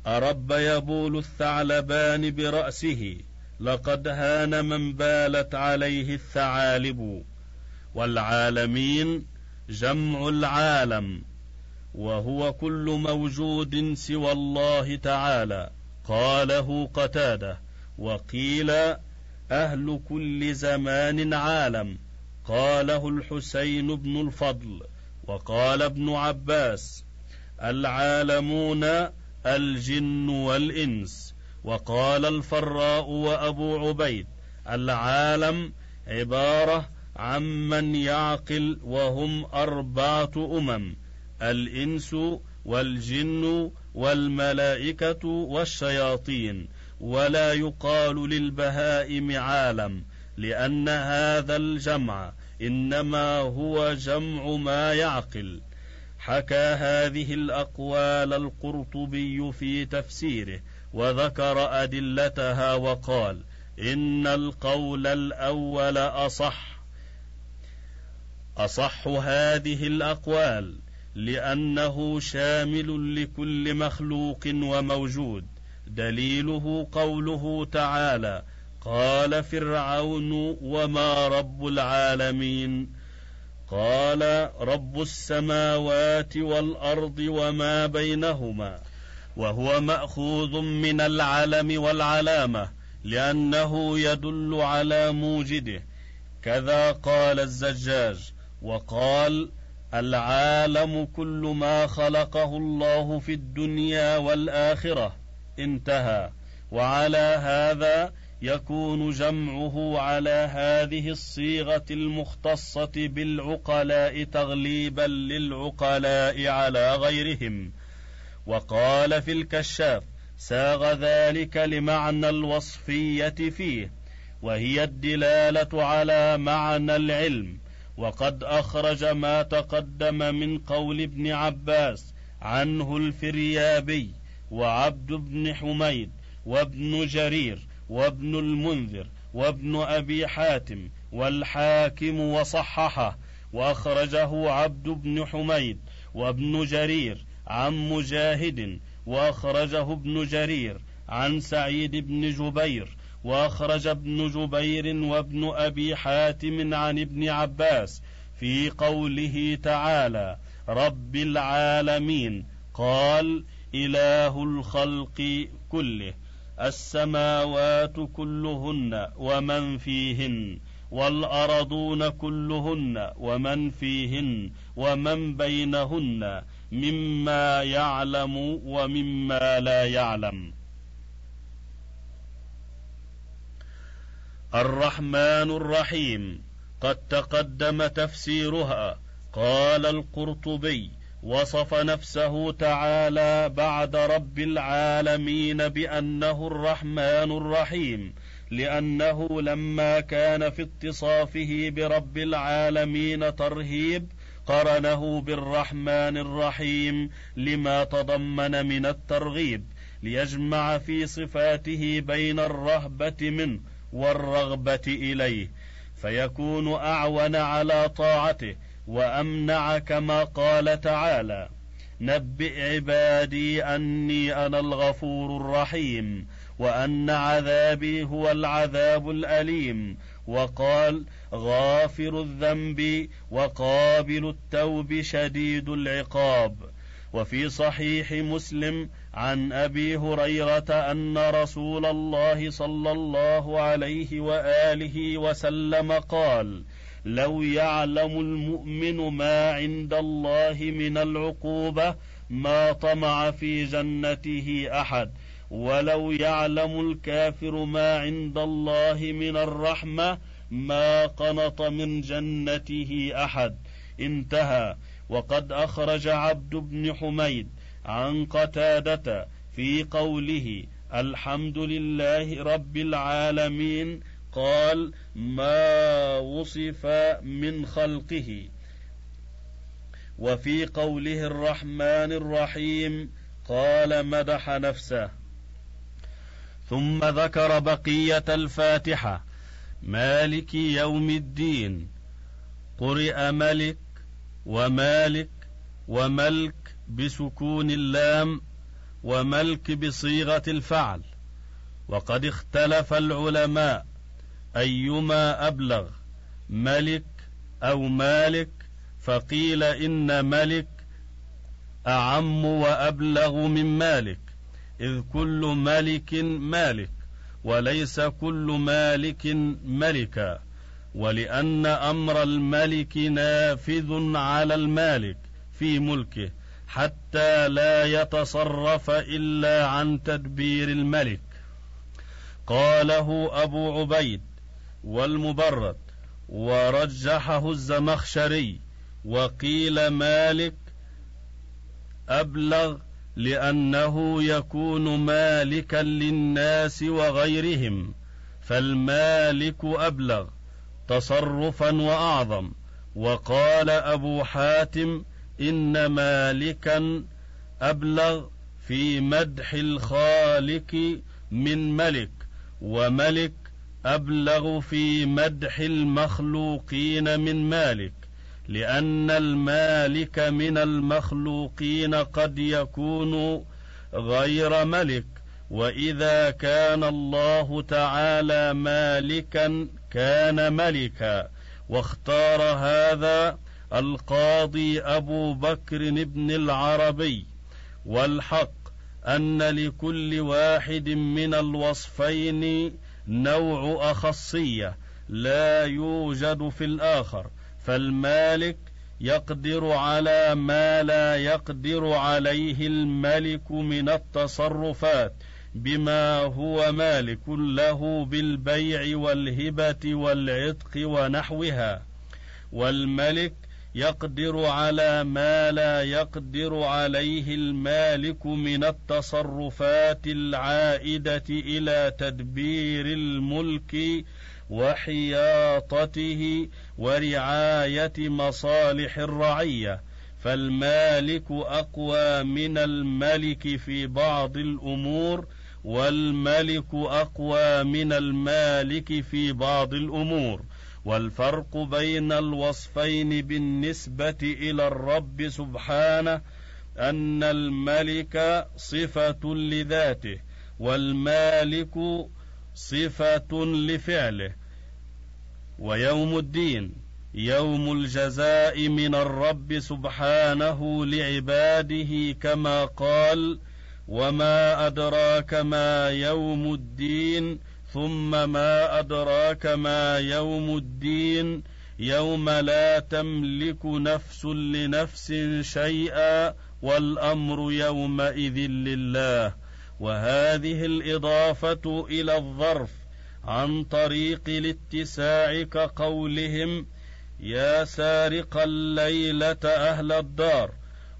أرب 0.06 0.52
يبول 0.52 1.16
الثعلبان 1.18 2.34
برأسه 2.34 3.16
لقد 3.60 4.08
هان 4.08 4.64
من 4.64 4.92
بالت 4.92 5.54
عليه 5.54 6.14
الثعالب. 6.14 7.24
والعالمين 7.94 9.26
جمع 9.68 10.28
العالم 10.28 11.22
وهو 11.94 12.52
كل 12.52 13.00
موجود 13.02 13.94
سوى 13.94 14.32
الله 14.32 14.96
تعالى. 14.96 15.70
قاله 16.04 16.90
قتادة 16.94 17.58
وقيل 17.98 18.72
أهل 19.50 20.00
كل 20.08 20.54
زمان 20.54 21.34
عالم. 21.34 21.98
قاله 22.44 23.08
الحسين 23.08 23.96
بن 23.96 24.20
الفضل 24.20 24.82
وقال 25.24 25.82
ابن 25.82 26.12
عباس 26.12 27.04
العالمون 27.62 28.84
الجن 29.46 30.28
والإنس. 30.28 31.34
وقال 31.64 32.26
الفراء 32.26 33.10
وأبو 33.10 33.88
عبيد 33.88 34.26
العالم 34.68 35.72
عبارة 36.06 36.88
عمن 37.16 37.94
يعقل 37.94 38.78
وهم 38.84 39.44
أربعة 39.44 40.32
أمم 40.36 40.96
الإنس 41.42 42.16
والجن 42.64 43.70
والملائكة 43.94 45.28
والشياطين. 45.28 46.68
ولا 47.00 47.52
يقال 47.52 48.28
للبهائم 48.28 49.36
عالم 49.36 50.04
لأن 50.36 50.88
هذا 50.88 51.56
الجمع 51.56 52.32
إنما 52.62 53.38
هو 53.38 53.92
جمع 53.94 54.56
ما 54.56 54.94
يعقل. 54.94 55.60
حكى 56.18 56.54
هذه 56.54 57.34
الأقوال 57.34 58.32
القرطبي 58.32 59.52
في 59.52 59.84
تفسيره 59.84 60.60
وذكر 60.92 61.82
أدلتها 61.82 62.74
وقال 62.74 63.42
إن 63.80 64.26
القول 64.26 65.06
الأول 65.06 65.98
أصح. 65.98 66.80
أصح 68.56 69.08
هذه 69.08 69.86
الأقوال 69.86 70.78
لأنه 71.14 72.20
شامل 72.20 73.22
لكل 73.22 73.74
مخلوق 73.74 74.40
وموجود. 74.46 75.53
دليله 75.86 76.86
قوله 76.92 77.66
تعالى 77.72 78.42
قال 78.80 79.44
فرعون 79.44 80.56
وما 80.62 81.28
رب 81.28 81.66
العالمين 81.66 82.92
قال 83.68 84.50
رب 84.60 85.00
السماوات 85.00 86.36
والأرض 86.36 87.18
وما 87.18 87.86
بينهما 87.86 88.78
وهو 89.36 89.80
مأخوذ 89.80 90.60
من 90.60 91.00
العلم 91.00 91.82
والعلامة 91.82 92.70
لأنه 93.04 93.98
يدل 93.98 94.54
على 94.60 95.12
موجده 95.12 95.82
كذا 96.42 96.92
قال 96.92 97.40
الزجاج 97.40 98.32
وقال 98.62 99.50
العالم 99.94 101.04
كل 101.04 101.54
ما 101.56 101.86
خلقه 101.86 102.56
الله 102.56 103.18
في 103.18 103.34
الدنيا 103.34 104.16
والآخرة 104.16 105.23
انتهى. 105.58 106.30
وعلى 106.70 107.38
هذا 107.42 108.12
يكون 108.42 109.10
جمعه 109.10 109.98
على 109.98 110.50
هذه 110.52 111.08
الصيغة 111.08 111.84
المختصة 111.90 112.92
بالعقلاء 112.96 114.24
تغليبا 114.24 115.06
للعقلاء 115.06 116.46
على 116.46 116.94
غيرهم. 116.96 117.72
وقال 118.46 119.22
في 119.22 119.32
الكشاف 119.32 120.02
ساغ 120.36 120.92
ذلك 120.92 121.56
لمعنى 121.56 122.28
الوصفية 122.28 123.28
فيه 123.28 123.92
وهي 124.42 124.84
الدلالة 124.84 125.84
على 125.84 126.38
معنى 126.38 126.96
العلم. 126.96 127.64
وقد 127.96 128.44
أخرج 128.44 129.04
ما 129.04 129.42
تقدم 129.42 130.34
من 130.34 130.58
قول 130.58 131.00
ابن 131.00 131.32
عباس 131.32 132.14
عنه 132.42 132.96
الفريابي 132.96 134.10
وعبد 134.54 135.12
بن 135.12 135.54
حميد 135.54 136.10
وابن 136.46 137.06
جرير 137.06 137.58
وابن 137.88 138.34
المنذر 138.38 139.06
وابن 139.34 139.76
أبي 139.76 140.26
حاتم 140.26 140.88
والحاكم 141.12 142.20
وصححه 142.20 143.18
وأخرجه 143.52 144.50
عبد 144.50 144.88
بن 144.88 145.26
حميد 145.26 145.78
وابن 146.14 146.64
جرير 146.64 147.24
عن 147.46 147.88
مجاهد 147.88 148.80
وأخرجه 149.06 149.92
ابن 149.92 150.24
جرير 150.26 150.80
عن 151.08 151.40
سعيد 151.40 151.96
بن 151.96 152.30
جبير 152.30 152.96
وأخرج 153.24 153.86
ابن 153.86 154.30
جبير 154.30 154.96
وابن 154.96 155.50
أبي 155.54 155.96
حاتم 155.96 156.74
عن 156.74 156.98
ابن 156.98 157.28
عباس 157.28 158.02
في 158.40 158.70
قوله 158.70 159.58
تعالى 159.62 160.36
رب 160.68 161.16
العالمين 161.16 162.44
قال 162.74 163.44
إله 163.74 164.42
الخلق 164.42 165.48
كله 165.68 166.14
السماوات 166.60 167.96
كلهن 168.12 169.08
ومن 169.16 169.78
فيهن 169.78 170.60
والأرضون 170.90 172.08
كلهن 172.08 173.10
ومن 173.16 173.70
فيهن 173.70 174.50
ومن 174.76 175.36
بينهن 175.36 176.42
مما 176.72 177.62
يعلم 177.62 178.36
ومما 178.64 179.60
لا 179.60 179.84
يعلم. 179.84 180.54
الرحمن 184.54 185.50
الرحيم 185.50 186.42
قد 186.80 186.96
تقدم 186.96 187.86
تفسيرها 187.86 188.98
قال 189.32 189.86
القرطبي 189.86 190.90
وصف 191.24 191.74
نفسه 191.74 192.52
تعالى 192.52 193.48
بعد 193.48 193.96
رب 193.96 194.38
العالمين 194.38 195.68
بأنه 195.68 196.46
الرحمن 196.46 197.30
الرحيم 197.36 198.14
لأنه 198.50 199.42
لما 199.42 200.00
كان 200.00 200.50
في 200.50 200.62
اتصافه 200.62 201.68
برب 201.76 202.18
العالمين 202.18 203.36
ترهيب 203.36 204.06
قرنه 204.46 205.20
بالرحمن 205.20 206.16
الرحيم 206.18 207.10
لما 207.36 207.84
تضمن 207.84 208.66
من 208.66 208.86
الترغيب 208.86 209.64
ليجمع 210.02 210.78
في 210.78 211.06
صفاته 211.06 212.02
بين 212.06 212.40
الرهبة 212.40 213.30
منه 213.30 213.60
والرغبة 213.92 214.82
إليه 214.86 215.50
فيكون 216.02 216.72
أعون 216.72 217.36
على 217.36 217.88
طاعته 217.88 218.56
وامنع 218.86 219.78
كما 219.78 220.24
قال 220.24 220.80
تعالى 220.80 221.48
نبئ 222.00 222.74
عبادي 222.74 223.64
أني 223.64 224.46
أنا 224.46 224.60
الغفور 224.60 225.36
الرحيم 225.36 226.26
وأن 226.58 227.10
عذابي 227.10 228.04
هو 228.04 228.30
العذاب 228.30 229.10
الأليم. 229.10 229.98
وقال 230.26 231.04
غافر 231.34 232.20
الذنب 232.20 233.08
وقابل 233.30 234.28
التوب 234.28 235.00
شديد 235.00 235.68
العقاب. 235.68 236.56
وفي 237.12 237.48
صحيح 237.48 238.12
مسلم 238.12 238.90
عن 239.14 239.52
أبي 239.52 239.96
هريرة 239.96 240.70
أن 240.70 241.18
رسول 241.18 241.86
الله 241.86 242.50
صلى 242.50 242.92
الله 242.92 243.60
عليه 243.60 244.20
وآله 244.20 245.18
وسلم 245.18 245.92
قال 245.92 246.64
لو 247.04 247.42
يعلم 247.42 248.20
المؤمن 248.20 248.96
ما 248.96 249.52
عند 249.52 249.94
الله 249.94 250.56
من 250.60 250.98
العقوبة 250.98 251.94
ما 252.30 252.72
طمع 252.72 253.30
في 253.30 253.64
جنته 253.64 254.68
أحد. 254.72 255.10
ولو 255.50 256.12
يعلم 256.12 256.90
الكافر 256.90 257.64
ما 257.64 257.98
عند 257.98 258.38
الله 258.38 259.12
من 259.12 259.36
الرحمة 259.36 260.18
ما 260.50 261.06
قنط 261.06 261.62
من 261.62 262.00
جنته 262.00 263.12
أحد. 263.14 263.56
انتهى. 264.00 264.76
وقد 265.08 265.52
أخرج 265.52 266.08
عبد 266.08 266.56
بن 266.56 266.94
حميد 266.94 267.48
عن 267.84 268.24
قتادة 268.24 269.28
في 269.56 269.82
قوله 269.82 270.64
الحمد 270.94 271.58
لله 271.58 272.42
رب 272.42 272.76
العالمين 272.76 274.00
قال 274.34 274.92
ما 275.14 276.18
وصف 276.18 276.86
من 277.22 277.66
خلقه. 277.66 278.48
وفي 280.18 280.66
قوله 280.66 281.26
الرحمن 281.26 282.12
الرحيم 282.12 283.12
قال 283.48 284.06
مدح 284.06 284.48
نفسه. 284.48 285.10
ثم 286.68 287.04
ذكر 287.04 287.58
بقية 287.58 288.24
الفاتحة. 288.28 289.24
مالك 289.82 290.54
يوم 290.54 291.10
الدين. 291.10 291.90
قرئ 292.78 293.32
ملك 293.32 293.78
ومالك 294.46 295.30
وملك 295.88 296.76
بسكون 296.88 297.70
اللام 297.70 298.40
وملك 299.04 299.70
بصيغة 299.70 300.42
الفعل. 300.48 301.02
وقد 301.88 302.24
اختلف 302.24 302.94
العلماء 302.94 303.93
أيما 304.56 305.48
أبلغ 305.48 305.88
ملك 306.50 307.04
أو 307.62 307.82
مالك 307.82 308.50
فقيل 309.00 309.62
إن 309.62 310.24
ملك 310.24 310.68
أعم 311.86 312.44
وأبلغ 312.44 313.46
من 313.46 313.78
مالك 313.78 314.20
إذ 314.80 315.00
كل 315.12 315.40
ملك 315.56 316.14
مالك 316.24 316.90
وليس 317.44 318.00
كل 318.00 318.56
مالك 318.60 319.26
ملكا 319.64 320.40
ولأن 320.94 321.66
أمر 321.66 322.22
الملك 322.22 322.96
نافذ 322.96 324.16
على 324.16 324.54
المالك 324.54 325.16
في 325.58 325.78
ملكه 325.78 326.30
حتى 326.68 327.48
لا 327.48 327.84
يتصرف 327.84 328.90
إلا 328.90 329.66
عن 329.66 330.02
تدبير 330.02 330.68
الملك. 330.68 331.20
قاله 332.46 333.30
أبو 333.42 333.80
عبيد 333.80 334.20
والمبرد 334.84 335.76
ورجحه 336.28 337.50
الزمخشري 337.50 338.60
وقيل 339.04 339.86
مالك 339.86 340.54
أبلغ 342.08 342.76
لأنه 343.16 344.22
يكون 344.22 344.98
مالكا 344.98 345.82
للناس 345.82 346.82
وغيرهم 346.82 347.94
فالمالك 348.40 349.64
أبلغ 349.64 350.26
تصرفا 350.88 351.72
وأعظم 351.72 352.52
وقال 352.96 353.70
أبو 353.70 354.24
حاتم 354.24 355.04
إن 355.40 355.86
مالكا 355.86 357.04
أبلغ 357.60 358.26
في 358.66 359.00
مدح 359.00 359.54
الخالق 359.54 361.00
من 361.30 361.76
ملك 361.76 362.10
وملك 362.60 363.32
أبلغ 363.86 364.60
في 364.60 365.06
مدح 365.06 365.58
المخلوقين 365.58 367.20
من 367.20 367.50
مالك 367.50 367.92
لأن 368.48 369.10
المالك 369.10 370.18
من 370.18 370.58
المخلوقين 370.58 371.94
قد 371.94 372.38
يكون 372.38 373.44
غير 373.94 374.64
ملك. 374.64 375.04
وإذا 375.50 376.30
كان 376.30 376.84
الله 376.84 377.62
تعالى 377.62 378.54
مالكا 378.54 379.68
كان 379.90 380.52
ملكا. 380.52 381.28
واختار 381.68 382.42
هذا 382.42 383.38
القاضي 383.72 384.80
أبو 384.80 385.34
بكر 385.34 386.04
بن 386.04 386.30
العربي. 386.30 387.26
والحق 387.86 388.52
أن 389.06 389.42
لكل 389.42 390.20
واحد 390.20 390.88
من 390.88 391.34
الوصفين 391.34 392.72
نوع 393.08 393.90
أخصية 393.90 394.76
لا 395.08 395.64
يوجد 395.64 396.48
في 396.48 396.64
الآخر 396.64 397.26
فالمالك 397.64 398.56
يقدر 399.00 399.72
على 399.72 400.34
ما 400.34 400.82
لا 400.82 401.16
يقدر 401.16 401.92
عليه 401.92 402.66
الملك 402.66 403.50
من 403.50 403.88
التصرفات 403.88 405.14
بما 405.54 406.18
هو 406.18 406.72
مالك 406.72 407.28
له 407.28 408.04
بالبيع 408.04 408.96
والهبة 408.96 409.94
والعتق 409.94 410.70
ونحوها. 410.76 411.82
والملك 412.52 413.34
يقدر 413.74 414.44
على 414.46 415.04
ما 415.04 415.50
لا 415.50 415.82
يقدر 415.82 416.62
عليه 416.62 417.34
المالك 417.34 418.26
من 418.26 418.64
التصرفات 418.64 420.06
العائدة 420.06 421.24
إلى 421.30 421.92
تدبير 421.98 422.86
الملك 422.86 424.04
وحياطته 424.50 426.48
ورعاية 426.78 427.92
مصالح 427.98 428.98
الرعية. 428.98 429.80
فالمالك 430.20 431.30
أقوى 431.30 432.22
من 432.22 432.58
الملك 432.58 433.56
في 433.56 433.86
بعض 433.86 434.36
الأمور 434.36 435.26
والملك 435.64 436.74
أقوى 436.74 437.64
من 437.64 437.92
المالك 437.92 439.00
في 439.00 439.32
بعض 439.32 439.74
الأمور. 439.74 440.42
والفرق 440.84 441.56
بين 441.56 442.12
الوصفين 442.12 443.22
بالنسبة 443.22 444.18
إلى 444.22 444.66
الرب 444.66 445.28
سبحانه 445.28 446.20
أن 446.78 447.22
الملك 447.22 448.46
صفة 448.56 449.34
لذاته 449.34 450.18
والمالك 450.58 451.74
صفة 452.54 453.44
لفعله. 453.44 454.32
ويوم 455.58 456.18
الدين 456.18 456.74
يوم 457.14 457.72
الجزاء 457.72 458.68
من 458.68 458.94
الرب 458.94 459.58
سبحانه 459.58 460.86
لعباده 460.86 462.12
كما 462.12 462.64
قال 462.64 463.38
وما 463.88 464.66
أدراك 464.66 465.34
ما 465.34 465.88
يوم 465.90 466.54
الدين؟ 466.54 467.40
ثم 467.74 468.10
ما 468.30 468.78
أدراك 468.78 469.46
ما 469.46 469.98
يوم 469.98 470.56
الدين؟ 470.56 471.42
يوم 471.78 472.30
لا 472.30 472.78
تملك 472.78 473.66
نفس 473.66 474.24
لنفس 474.24 475.12
شيئا 475.40 476.34
والأمر 476.62 477.52
يومئذ 477.52 478.36
لله. 478.50 479.34
وهذه 479.80 480.64
الإضافة 480.64 481.86
إلى 481.90 482.16
الظرف 482.16 482.70
عن 483.24 483.64
طريق 483.64 484.22
الاتساع 484.28 485.42
كقولهم 485.42 486.66
يا 487.20 487.64
سارق 487.64 488.36
الليلة 488.36 489.44
أهل 489.44 489.92
الدار 489.92 490.50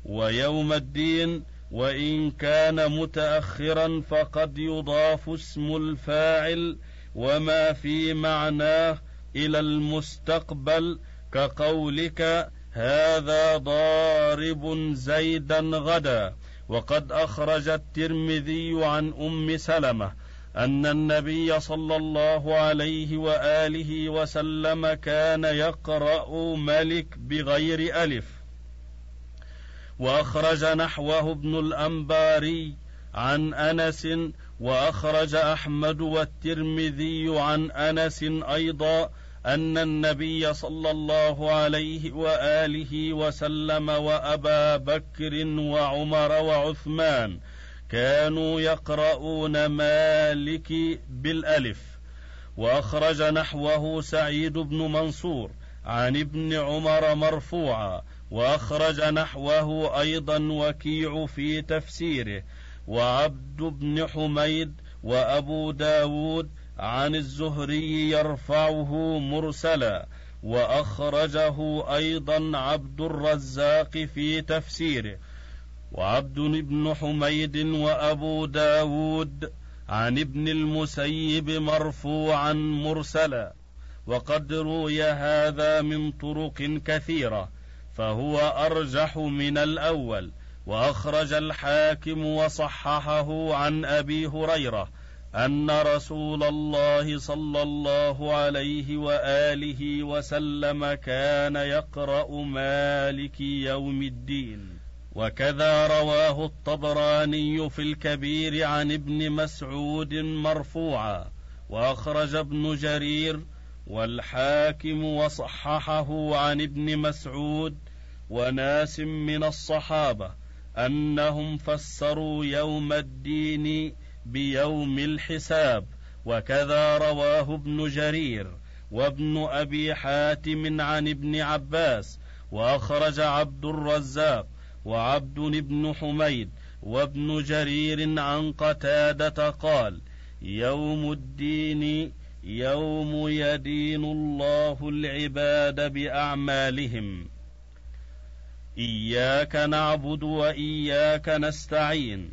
ويوم 0.04 0.72
الدين 0.72 1.44
وإن 1.74 2.30
كان 2.30 3.00
متأخرا 3.00 4.02
فقد 4.10 4.58
يضاف 4.58 5.28
اسم 5.28 5.76
الفاعل 5.76 6.78
وما 7.14 7.72
في 7.72 8.14
معناه 8.14 8.98
إلى 9.36 9.60
المستقبل 9.60 10.98
كقولك 11.32 12.50
هذا 12.72 13.56
ضارب 13.56 14.92
زيدا 14.92 15.60
غدا. 15.60 16.34
وقد 16.68 17.12
أخرج 17.12 17.68
الترمذي 17.68 18.84
عن 18.84 19.12
أم 19.12 19.56
سلمة 19.56 20.12
أن 20.56 20.86
النبي 20.86 21.60
صلى 21.60 21.96
الله 21.96 22.54
عليه 22.54 23.16
وآله 23.16 24.08
وسلم 24.08 24.92
كان 24.92 25.44
يقرأ 25.44 26.56
ملك 26.56 27.18
بغير 27.18 28.02
ألف. 28.02 28.24
وأخرج 29.98 30.64
نحوه 30.64 31.30
ابن 31.32 31.58
الأنباري 31.58 32.74
عن 33.14 33.54
أنس 33.54 34.08
وأخرج 34.60 35.34
أحمد 35.34 36.00
والترمذي 36.00 37.38
عن 37.38 37.70
أنس 37.70 38.22
أيضا 38.52 39.10
أن 39.46 39.78
النبي 39.78 40.54
صلى 40.54 40.90
الله 40.90 41.52
عليه 41.52 42.12
وآله 42.12 43.12
وسلم 43.12 43.88
وأبا 43.88 44.76
بكر 44.76 45.46
وعمر 45.46 46.32
وعثمان 46.32 47.38
كانوا 47.90 48.60
يقرؤون 48.60 49.66
مالك 49.66 50.72
بالألف. 51.10 51.80
وأخرج 52.56 53.22
نحوه 53.22 54.00
سعيد 54.00 54.52
بن 54.58 54.78
منصور 54.78 55.50
عن 55.86 56.16
ابن 56.16 56.52
عمر 56.52 57.14
مرفوعا 57.14 58.02
وأخرج 58.34 59.00
نحوه 59.00 60.00
أيضا 60.00 60.38
وكيع 60.38 61.26
في 61.26 61.62
تفسيره 61.62 62.42
وعبد 62.86 63.62
بن 63.62 64.06
حميد 64.08 64.72
وأبو 65.02 65.70
داود 65.70 66.50
عن 66.78 67.14
الزهري 67.14 68.10
يرفعه 68.10 69.18
مرسلا 69.18 70.08
وأخرجه 70.42 71.56
أيضا 71.96 72.58
عبد 72.58 73.00
الرزاق 73.00 73.90
في 73.90 74.40
تفسيره 74.40 75.18
وعبد 75.92 76.40
بن 76.40 76.94
حميد 76.94 77.56
وأبو 77.56 78.46
داود 78.46 79.52
عن 79.88 80.18
ابن 80.18 80.48
المسيب 80.48 81.50
مرفوعا 81.50 82.52
مرسلا 82.52 83.54
وقد 84.06 84.52
روي 84.52 85.02
هذا 85.02 85.82
من 85.82 86.12
طرق 86.12 86.80
كثيرة. 86.84 87.53
فهو 87.94 88.38
أرجح 88.38 89.16
من 89.16 89.58
الأول 89.58 90.32
وأخرج 90.66 91.32
الحاكم 91.32 92.26
وصححه 92.26 93.54
عن 93.54 93.84
أبي 93.84 94.26
هريرة 94.26 94.88
أن 95.34 95.70
رسول 95.70 96.42
الله 96.42 97.18
صلى 97.18 97.62
الله 97.62 98.34
عليه 98.34 98.96
وآله 98.96 100.02
وسلم 100.02 100.94
كان 100.94 101.56
يقرأ 101.56 102.42
مالك 102.42 103.40
يوم 103.40 104.02
الدين. 104.02 104.78
وكذا 105.14 105.86
رواه 105.86 106.44
الطبراني 106.44 107.70
في 107.70 107.82
الكبير 107.82 108.64
عن 108.64 108.92
ابن 108.92 109.30
مسعود 109.30 110.14
مرفوعا 110.14 111.26
وأخرج 111.68 112.34
ابن 112.34 112.76
جرير 112.76 113.40
والحاكم 113.86 115.04
وصححه 115.04 116.36
عن 116.36 116.60
ابن 116.60 116.98
مسعود 116.98 117.78
وناس 118.30 119.00
من 119.00 119.44
الصحابة 119.44 120.30
أنهم 120.76 121.58
فسروا 121.58 122.44
يوم 122.44 122.92
الدين 122.92 123.94
بيوم 124.26 124.98
الحساب 124.98 125.86
وكذا 126.24 126.98
رواه 126.98 127.54
ابن 127.54 127.88
جرير 127.88 128.56
وابن 128.90 129.46
أبي 129.50 129.94
حاتم 129.94 130.80
عن 130.80 131.08
ابن 131.08 131.40
عباس 131.40 132.18
وأخرج 132.52 133.20
عبد 133.20 133.64
الرزاق 133.64 134.46
وعبد 134.84 135.40
بن 135.40 135.94
حميد 135.94 136.50
وابن 136.82 137.42
جرير 137.42 138.20
عن 138.20 138.52
قتادة 138.52 139.50
قال 139.50 140.00
يوم 140.42 141.12
الدين 141.12 142.12
يوم 142.46 143.28
يدين 143.28 144.04
الله 144.04 144.88
العباد 144.88 145.92
بأعمالهم. 145.92 147.28
إياك 148.78 149.56
نعبد 149.56 150.22
وإياك 150.22 151.28
نستعين. 151.28 152.32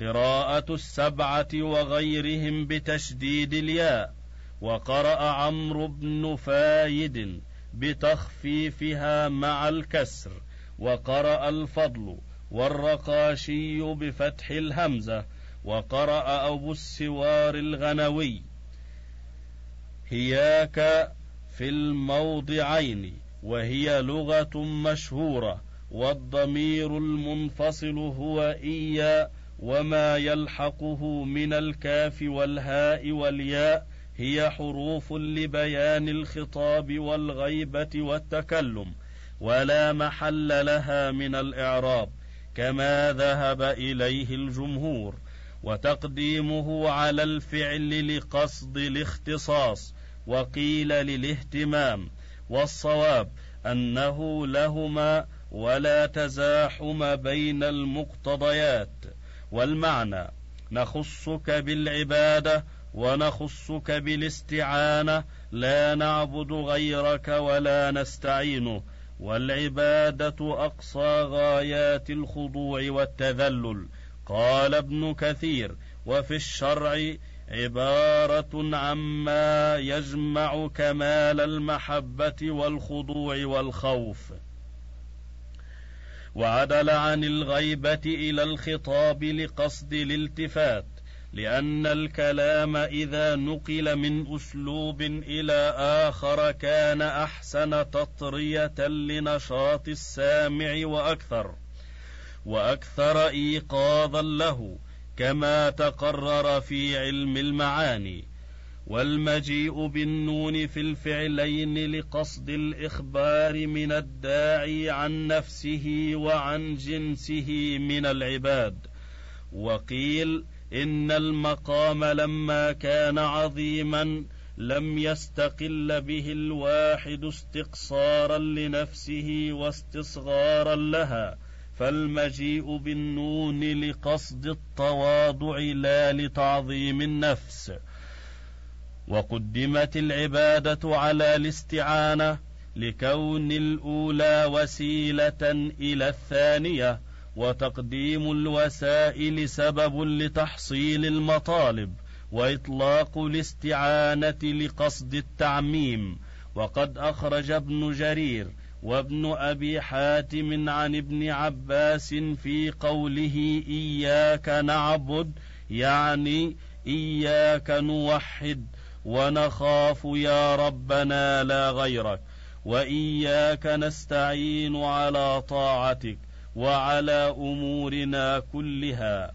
قراءة 0.00 0.74
السبعة 0.74 1.48
وغيرهم 1.54 2.66
بتشديد 2.66 3.54
الياء. 3.54 4.14
وقرأ 4.60 5.30
عمرو 5.30 5.88
بن 5.88 6.36
فايد 6.36 7.40
بتخفيفها 7.74 9.28
مع 9.28 9.68
الكسر. 9.68 10.42
وقرأ 10.78 11.48
الفضل 11.48 12.18
والرقاشي 12.50 13.94
بفتح 13.94 14.50
الهمزة. 14.50 15.24
وقرأ 15.64 16.48
أبو 16.48 16.72
السوار 16.72 17.54
الغنوي. 17.54 18.55
هياك 20.08 21.12
في 21.56 21.68
الموضعين 21.68 23.18
وهي 23.42 24.02
لغة 24.02 24.58
مشهورة 24.64 25.62
والضمير 25.90 26.98
المنفصل 26.98 27.98
هو 27.98 28.56
إيا 28.62 29.30
وما 29.58 30.16
يلحقه 30.16 31.24
من 31.24 31.52
الكاف 31.52 32.22
والهاء 32.22 33.10
والياء 33.10 33.86
هي 34.16 34.50
حروف 34.50 35.12
لبيان 35.12 36.08
الخطاب 36.08 36.98
والغيبة 36.98 37.90
والتكلم 37.94 38.92
ولا 39.40 39.92
محل 39.92 40.66
لها 40.66 41.10
من 41.10 41.34
الإعراب 41.34 42.08
كما 42.54 43.12
ذهب 43.12 43.62
إليه 43.62 44.34
الجمهور 44.34 45.14
وتقديمه 45.62 46.88
على 46.90 47.22
الفعل 47.22 48.16
لقصد 48.16 48.76
الاختصاص. 48.76 49.94
وقيل 50.26 50.88
للاهتمام 50.88 52.10
والصواب 52.50 53.28
أنه 53.66 54.46
لهما 54.46 55.26
ولا 55.50 56.06
تزاحم 56.06 57.16
بين 57.16 57.64
المقتضيات. 57.64 59.04
والمعنى 59.52 60.30
نخصك 60.72 61.50
بالعبادة 61.50 62.64
ونخصك 62.94 63.90
بالاستعانة 63.90 65.24
لا 65.52 65.94
نعبد 65.94 66.52
غيرك 66.52 67.28
ولا 67.28 67.90
نستعينه. 67.90 68.82
والعبادة 69.20 70.36
أقصى 70.40 71.22
غايات 71.22 72.10
الخضوع 72.10 72.90
والتذلل. 72.90 73.88
قال 74.26 74.74
ابن 74.74 75.14
كثير 75.14 75.76
وفي 76.06 76.36
الشرع 76.36 77.14
عبارة 77.48 78.76
عما 78.76 79.76
يجمع 79.76 80.68
كمال 80.68 81.40
المحبة 81.40 82.50
والخضوع 82.50 83.46
والخوف. 83.46 84.32
وعدل 86.34 86.90
عن 86.90 87.24
الغيبة 87.24 88.00
إلى 88.04 88.42
الخطاب 88.42 89.24
لقصد 89.24 89.92
الالتفات 89.92 90.86
لأن 91.32 91.86
الكلام 91.86 92.76
إذا 92.76 93.36
نقل 93.36 93.96
من 93.96 94.34
أسلوب 94.34 95.02
إلى 95.02 95.74
آخر 96.08 96.50
كان 96.50 97.02
أحسن 97.02 97.90
تطرية 97.90 98.88
لنشاط 98.88 99.88
السامع 99.88 100.86
وأكثر 100.86 101.54
وأكثر 102.46 103.28
إيقاظا 103.28 104.22
له. 104.22 104.78
كما 105.16 105.70
تقرر 105.70 106.60
في 106.60 106.98
علم 106.98 107.36
المعاني 107.36 108.28
والمجيء 108.86 109.86
بالنون 109.86 110.66
في 110.66 110.80
الفعلين 110.80 111.92
لقصد 111.92 112.50
الإخبار 112.50 113.66
من 113.66 113.92
الداعي 113.92 114.90
عن 114.90 115.26
نفسه 115.26 116.12
وعن 116.14 116.76
جنسه 116.76 117.78
من 117.78 118.06
العباد. 118.06 118.86
وقيل 119.52 120.44
إن 120.72 121.10
المقام 121.10 122.04
لما 122.04 122.72
كان 122.72 123.18
عظيما 123.18 124.24
لم 124.58 124.98
يستقل 124.98 126.00
به 126.00 126.32
الواحد 126.32 127.24
استقصارا 127.24 128.38
لنفسه 128.38 129.48
واستصغارا 129.52 130.76
لها 130.76 131.38
فالمجيء 131.76 132.76
بالنون 132.76 133.60
لقصد 133.60 134.46
التواضع 134.46 135.58
لا 135.58 136.12
لتعظيم 136.12 137.02
النفس. 137.02 137.72
وقدمت 139.08 139.96
العبادة 139.96 140.96
على 140.96 141.36
الاستعانة 141.36 142.38
لكون 142.76 143.52
الأولى 143.52 144.44
وسيلة 144.44 145.70
إلى 145.80 146.08
الثانية 146.08 147.00
وتقديم 147.36 148.30
الوسائل 148.30 149.48
سبب 149.48 150.02
لتحصيل 150.02 151.06
المطالب 151.06 151.94
وإطلاق 152.32 153.18
الاستعانة 153.18 154.42
لقصد 154.42 155.14
التعميم. 155.14 156.18
وقد 156.54 156.98
أخرج 156.98 157.50
ابن 157.50 157.92
جرير 157.92 158.46
وابن 158.82 159.32
أبي 159.38 159.80
حاتم 159.80 160.68
عن 160.68 160.96
ابن 160.96 161.30
عباس 161.30 162.14
في 162.14 162.70
قوله 162.80 163.62
إياك 163.68 164.48
نعبد 164.48 165.32
يعني 165.70 166.56
إياك 166.86 167.70
نوحد 167.70 168.66
ونخاف 169.04 170.04
يا 170.04 170.56
ربنا 170.56 171.44
لا 171.44 171.70
غيرك 171.70 172.20
وإياك 172.64 173.66
نستعين 173.66 174.76
على 174.76 175.42
طاعتك 175.42 176.18
وعلى 176.56 177.34
أمورنا 177.38 178.38
كلها. 178.38 179.32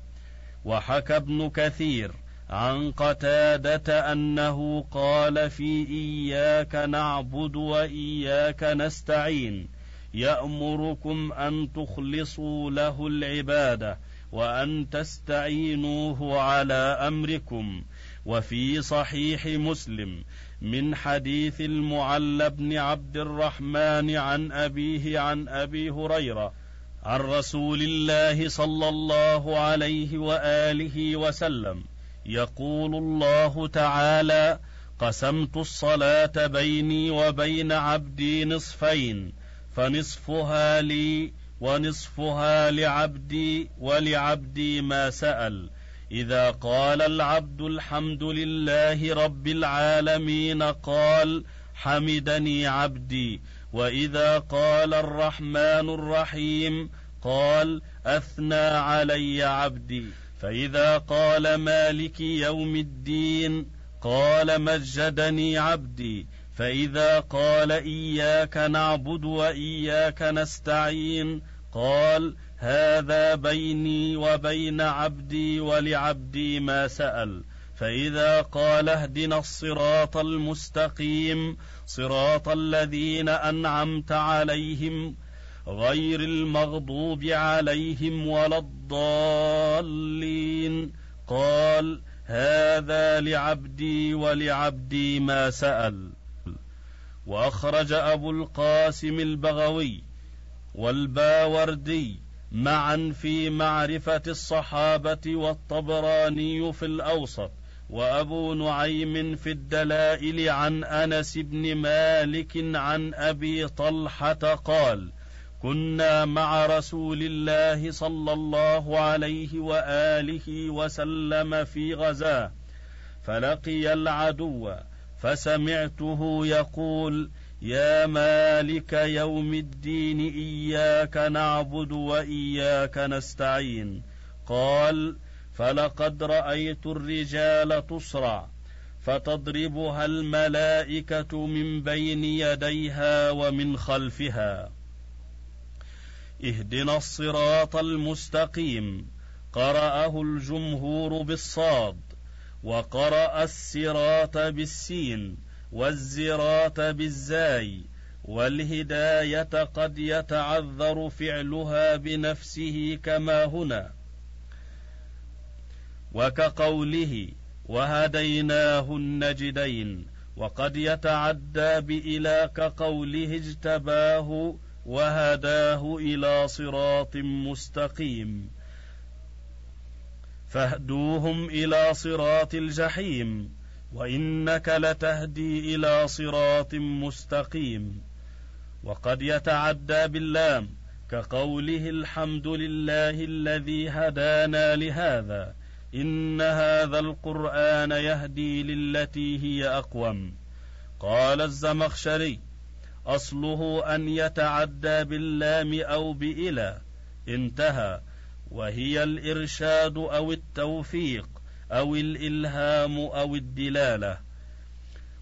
وحكى 0.65 1.15
ابن 1.15 1.49
كثير 1.49 2.12
عن 2.51 2.91
قتادة 2.91 4.11
أنه 4.11 4.85
قال 4.91 5.49
في 5.49 5.87
إياك 5.87 6.75
نعبد 6.75 7.55
وإياك 7.55 8.63
نستعين 8.63 9.67
يأمركم 10.13 11.33
أن 11.33 11.69
تخلصوا 11.73 12.71
له 12.71 13.07
العبادة 13.07 13.97
وأن 14.31 14.89
تستعينوه 14.89 16.41
على 16.41 16.97
أمركم. 17.07 17.83
وفي 18.25 18.81
صحيح 18.81 19.45
مسلم 19.45 20.23
من 20.61 20.95
حديث 20.95 21.61
المعلى 21.61 22.49
بن 22.49 22.77
عبد 22.77 23.17
الرحمن 23.17 24.15
عن 24.15 24.51
أبيه 24.51 25.19
عن 25.19 25.47
أبي 25.47 25.89
هريرة 25.89 26.53
عن 27.03 27.19
رسول 27.19 27.81
الله 27.81 28.49
صلى 28.49 28.89
الله 28.89 29.59
عليه 29.59 30.17
وآله 30.17 31.15
وسلم 31.15 31.83
يقول 32.25 32.95
الله 32.95 33.67
تعالى 33.67 34.60
قسمت 34.99 35.57
الصلاة 35.57 36.47
بيني 36.47 37.12
وبين 37.12 37.71
عبدي 37.71 38.45
نصفين 38.45 39.34
فنصفها 39.75 40.81
لي 40.81 41.34
ونصفها 41.62 42.71
لعبدي 42.71 43.69
ولعبدي 43.79 44.81
ما 44.81 45.10
سأل. 45.10 45.69
إذا 46.12 46.51
قال 46.51 47.01
العبد 47.01 47.62
الحمد 47.62 48.23
لله 48.23 49.13
رب 49.13 49.47
العالمين 49.47 50.63
قال 50.63 51.43
حمدني 51.73 52.67
عبدي. 52.67 53.41
وإذا 53.73 54.39
قال 54.39 54.93
الرحمن 54.93 55.89
الرحيم 55.89 56.89
قال 57.21 57.81
أثنى 58.05 58.55
علي 58.55 59.43
عبدي. 59.43 60.05
فإذا 60.41 60.97
قال 60.97 61.56
مالك 61.56 62.19
يوم 62.19 62.75
الدين 62.75 63.65
قال 64.01 64.62
مجدني 64.62 65.58
عبدي. 65.58 66.27
فإذا 66.54 67.19
قال 67.19 67.71
إياك 67.71 68.58
نعبد 68.58 69.25
وإياك 69.25 70.21
نستعين 70.21 71.41
قال 71.73 72.36
هذا 72.58 73.36
بيني 73.36 74.15
وبين 74.15 74.82
عبدي 74.82 75.60
ولعبدي 75.60 76.60
ما 76.60 76.88
سأل. 76.88 77.43
فإذا 77.75 78.41
قال 78.41 78.89
اهدنا 78.89 79.39
الصراط 79.39 80.17
المستقيم 80.17 81.58
صراط 81.86 82.49
الذين 82.49 83.30
أنعمت 83.30 84.12
عليهم 84.12 85.15
غير 85.71 86.19
المغضوب 86.19 87.23
عليهم 87.23 88.27
ولا 88.27 88.57
الضالين. 89.77 90.91
قال 91.27 92.01
هذا 92.25 93.19
لعبدي 93.19 94.13
ولعبدي 94.13 95.19
ما 95.19 95.49
سأل. 95.49 96.10
وأخرج 97.27 97.93
أبو 97.93 98.31
القاسم 98.31 99.19
البغوي 99.19 100.03
والباوردي 100.75 102.19
معا 102.51 103.13
في 103.21 103.49
معرفة 103.49 104.21
الصحابة 104.27 105.36
والطبراني 105.36 106.73
في 106.73 106.86
الأوسط 106.86 107.51
وأبو 107.89 108.53
نعيم 108.53 109.36
في 109.36 109.51
الدلائل 109.51 110.49
عن 110.49 110.84
أنس 110.84 111.38
بن 111.38 111.75
مالك 111.75 112.75
عن 112.75 113.13
أبي 113.13 113.67
طلحة 113.67 114.34
قال 114.55 115.12
كنا 115.62 116.26
مع 116.26 116.65
رسول 116.65 117.19
الله 117.21 117.91
صلى 117.91 118.34
الله 118.34 119.00
عليه 119.00 119.60
وآله 119.60 120.69
وسلم 120.69 121.63
في 121.63 121.93
غزاه 121.93 122.52
فلقي 123.24 123.93
العدو 123.93 124.74
فسمعته 125.21 126.45
يقول 126.45 127.30
يا 127.62 128.06
مالك 128.06 128.93
يوم 128.93 129.54
الدين 129.54 130.19
إياك 130.19 131.17
نعبد 131.17 131.91
وإياك 131.91 132.97
نستعين. 132.97 134.04
قال 134.47 135.17
فلقد 135.54 136.24
رأيت 136.24 136.86
الرجال 136.86 137.88
تصرع 137.88 138.47
فتضربها 139.02 140.06
الملائكة 140.06 141.45
من 141.45 141.84
بين 141.84 142.24
يديها 142.24 143.32
ومن 143.32 143.78
خلفها. 143.78 144.81
اهدنا 146.43 146.97
الصراط 146.97 147.75
المستقيم. 147.75 149.08
قرأه 149.54 150.21
الجمهور 150.21 151.21
بالصاد. 151.21 151.99
وقرأ 152.63 153.43
الصراط 153.43 154.38
بالسين 154.38 155.38
والزراط 155.71 156.80
بالزاي. 156.80 157.82
والهداية 158.25 159.63
قد 159.63 159.97
يتعذر 159.97 161.10
فعلها 161.10 161.95
بنفسه 161.95 162.99
كما 163.04 163.45
هنا. 163.45 163.91
وكقوله 166.12 167.27
وهديناه 167.65 168.95
النجدين. 168.95 170.08
وقد 170.38 170.77
يتعدى 170.77 171.82
بإلى 171.82 172.49
كقوله 172.56 173.36
اجتباه 173.36 174.56
وهداه 174.86 175.98
إلى 175.98 176.48
صراط 176.48 177.15
مستقيم. 177.17 178.50
فاهدوهم 180.48 181.50
إلى 181.50 181.94
صراط 181.94 182.54
الجحيم 182.54 183.56
وإنك 183.94 184.70
لتهدي 184.70 185.76
إلى 185.76 186.08
صراط 186.08 186.76
مستقيم. 186.76 188.02
وقد 188.84 189.22
يتعدى 189.22 190.08
باللام 190.08 190.70
كقوله 191.12 191.89
الحمد 191.89 192.48
لله 192.48 193.24
الذي 193.24 193.89
هدانا 193.89 194.76
لهذا 194.76 195.56
إن 195.96 196.41
هذا 196.41 197.00
القرآن 197.00 197.91
يهدي 197.91 198.63
للتي 198.63 199.39
هي 199.44 199.67
أقوم. 199.70 200.36
قال 201.00 201.41
الزمخشري 201.41 202.39
أصله 203.05 203.95
أن 203.95 204.09
يتعدى 204.09 205.03
باللام 205.03 205.79
أو 205.79 206.13
بإلى 206.13 206.81
انتهى. 207.27 208.01
وهي 208.51 209.03
الإرشاد 209.03 209.97
أو 209.97 210.31
التوفيق 210.31 211.29
أو 211.71 211.95
الإلهام 211.95 212.99
أو 212.99 213.35
الدلالة. 213.35 214.17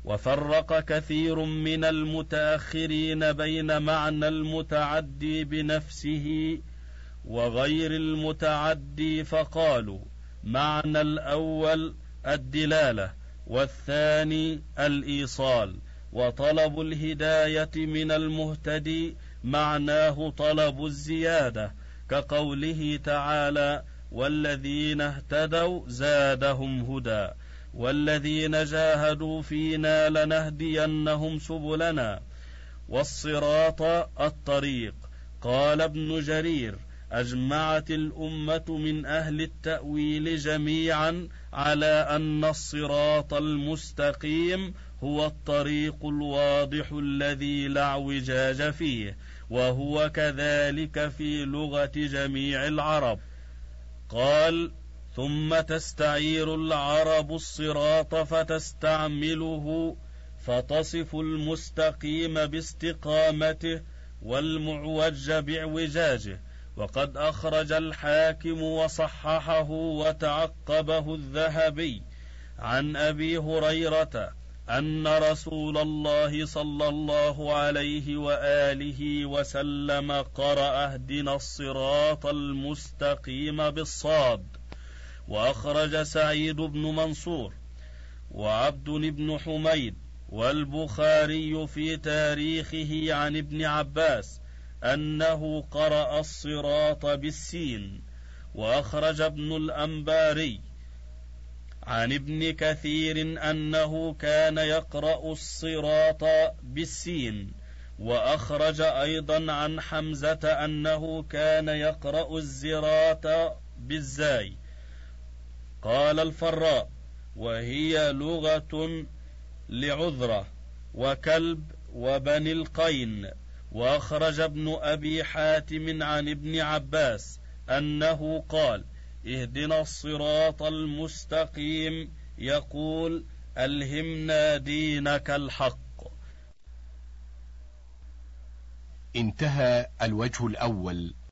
وفرق 0.03 0.79
كثير 0.79 1.39
من 1.45 1.83
المتأخرين 1.83 3.33
بين 3.33 3.81
معنى 3.81 4.27
المتعدي 4.27 5.43
بنفسه 5.43 6.59
وغير 7.25 7.95
المتعدي 7.95 9.23
فقالوا 9.23 9.99
معنى 10.43 11.01
الأول 11.01 11.95
الدلالة 12.27 13.13
والثاني 13.47 14.61
الإيصال. 14.79 15.75
وطلب 16.13 16.81
الهداية 16.81 17.71
من 17.75 18.11
المهتدي 18.11 19.15
معناه 19.43 20.29
طلب 20.29 20.85
الزيادة 20.85 21.73
كقوله 22.09 22.99
تعالى 23.03 23.83
والذين 24.11 25.01
اهتدوا 25.01 25.83
زادهم 25.87 26.81
هدى 26.81 27.27
والذين 27.73 28.63
جاهدوا 28.63 29.41
فينا 29.41 30.09
لنهدينهم 30.09 31.39
سبلنا 31.39 32.21
والصراط 32.89 33.81
الطريق 34.21 34.95
قال 35.41 35.81
ابن 35.81 36.19
جرير 36.19 36.75
أجمعت 37.11 37.91
الأمة 37.91 38.65
من 38.69 39.05
أهل 39.05 39.41
التأويل 39.41 40.37
جميعا 40.37 41.27
على 41.53 42.07
أن 42.09 42.45
الصراط 42.45 43.33
المستقيم 43.33 44.73
هو 45.03 45.25
الطريق 45.25 46.05
الواضح 46.05 46.91
الذي 46.91 47.67
لا 47.67 47.83
اعوجاج 47.83 48.69
فيه 48.69 49.17
وهو 49.49 50.09
كذلك 50.09 51.09
في 51.09 51.45
لغة 51.45 51.91
جميع 51.95 52.67
العرب. 52.67 53.19
قال 54.09 54.71
ثم 55.15 55.59
تستعير 55.59 56.55
العرب 56.55 57.31
الصراط 57.33 58.15
فتستعمله 58.15 59.97
فتصف 60.45 61.15
المستقيم 61.15 62.45
باستقامته 62.45 63.81
والمعوج 64.21 65.31
باعوجاجه 65.31 66.41
وقد 66.75 67.17
أخرج 67.17 67.71
الحاكم 67.71 68.61
وصححه 68.61 69.69
وتعقبه 69.71 71.15
الذهبي 71.15 72.03
عن 72.59 72.95
أبي 72.95 73.37
هريرة 73.37 74.33
أن 74.69 75.07
رسول 75.07 75.77
الله 75.77 76.45
صلى 76.45 76.87
الله 76.89 77.53
عليه 77.53 78.17
وآله 78.17 79.25
وسلم 79.25 80.11
قرأ 80.11 80.85
اهدنا 80.85 81.35
الصراط 81.35 82.25
المستقيم 82.25 83.69
بالصاد 83.69 84.45
وأخرج 85.27 86.01
سعيد 86.01 86.55
بن 86.55 86.81
منصور 86.81 87.53
وعبد 88.31 88.89
بن 88.89 89.39
حميد 89.39 89.95
والبخاري 90.29 91.67
في 91.67 91.97
تاريخه 91.97 93.13
عن 93.13 93.37
ابن 93.37 93.65
عباس 93.65 94.41
أنه 94.83 95.61
قرأ 95.71 96.19
الصراط 96.19 97.05
بالسين 97.05 98.03
وأخرج 98.55 99.21
ابن 99.21 99.55
الأنباري 99.55 100.68
عن 101.83 102.13
ابن 102.13 102.51
كثير 102.51 103.49
أنه 103.49 104.13
كان 104.13 104.57
يقرأ 104.57 105.31
الصراط 105.31 106.23
بالسين 106.63 107.51
وأخرج 107.99 108.81
أيضا 108.81 109.51
عن 109.51 109.81
حمزة 109.81 110.39
أنه 110.65 111.23
كان 111.23 111.67
يقرأ 111.67 112.37
الزراط 112.37 113.27
بالزاي. 113.77 114.57
قال 115.81 116.19
الفراء 116.19 116.89
وهي 117.35 118.11
لغة 118.13 119.05
لعذرة 119.69 120.47
وكلب 120.93 121.71
وبني 121.93 122.51
القين 122.51 123.31
وأخرج 123.71 124.39
ابن 124.39 124.77
أبي 124.81 125.23
حاتم 125.23 126.03
عن 126.03 126.29
ابن 126.29 126.59
عباس 126.59 127.39
أنه 127.69 128.43
قال 128.49 128.83
اهدنا 129.25 129.81
الصراط 129.81 130.63
المستقيم. 130.63 132.13
يقول 132.37 133.25
ألهمنا 133.57 134.57
دينك 134.57 135.29
الحق. 135.29 135.79
انتهى 139.15 139.89
الوجه 140.01 140.47
الأول. 140.47 141.13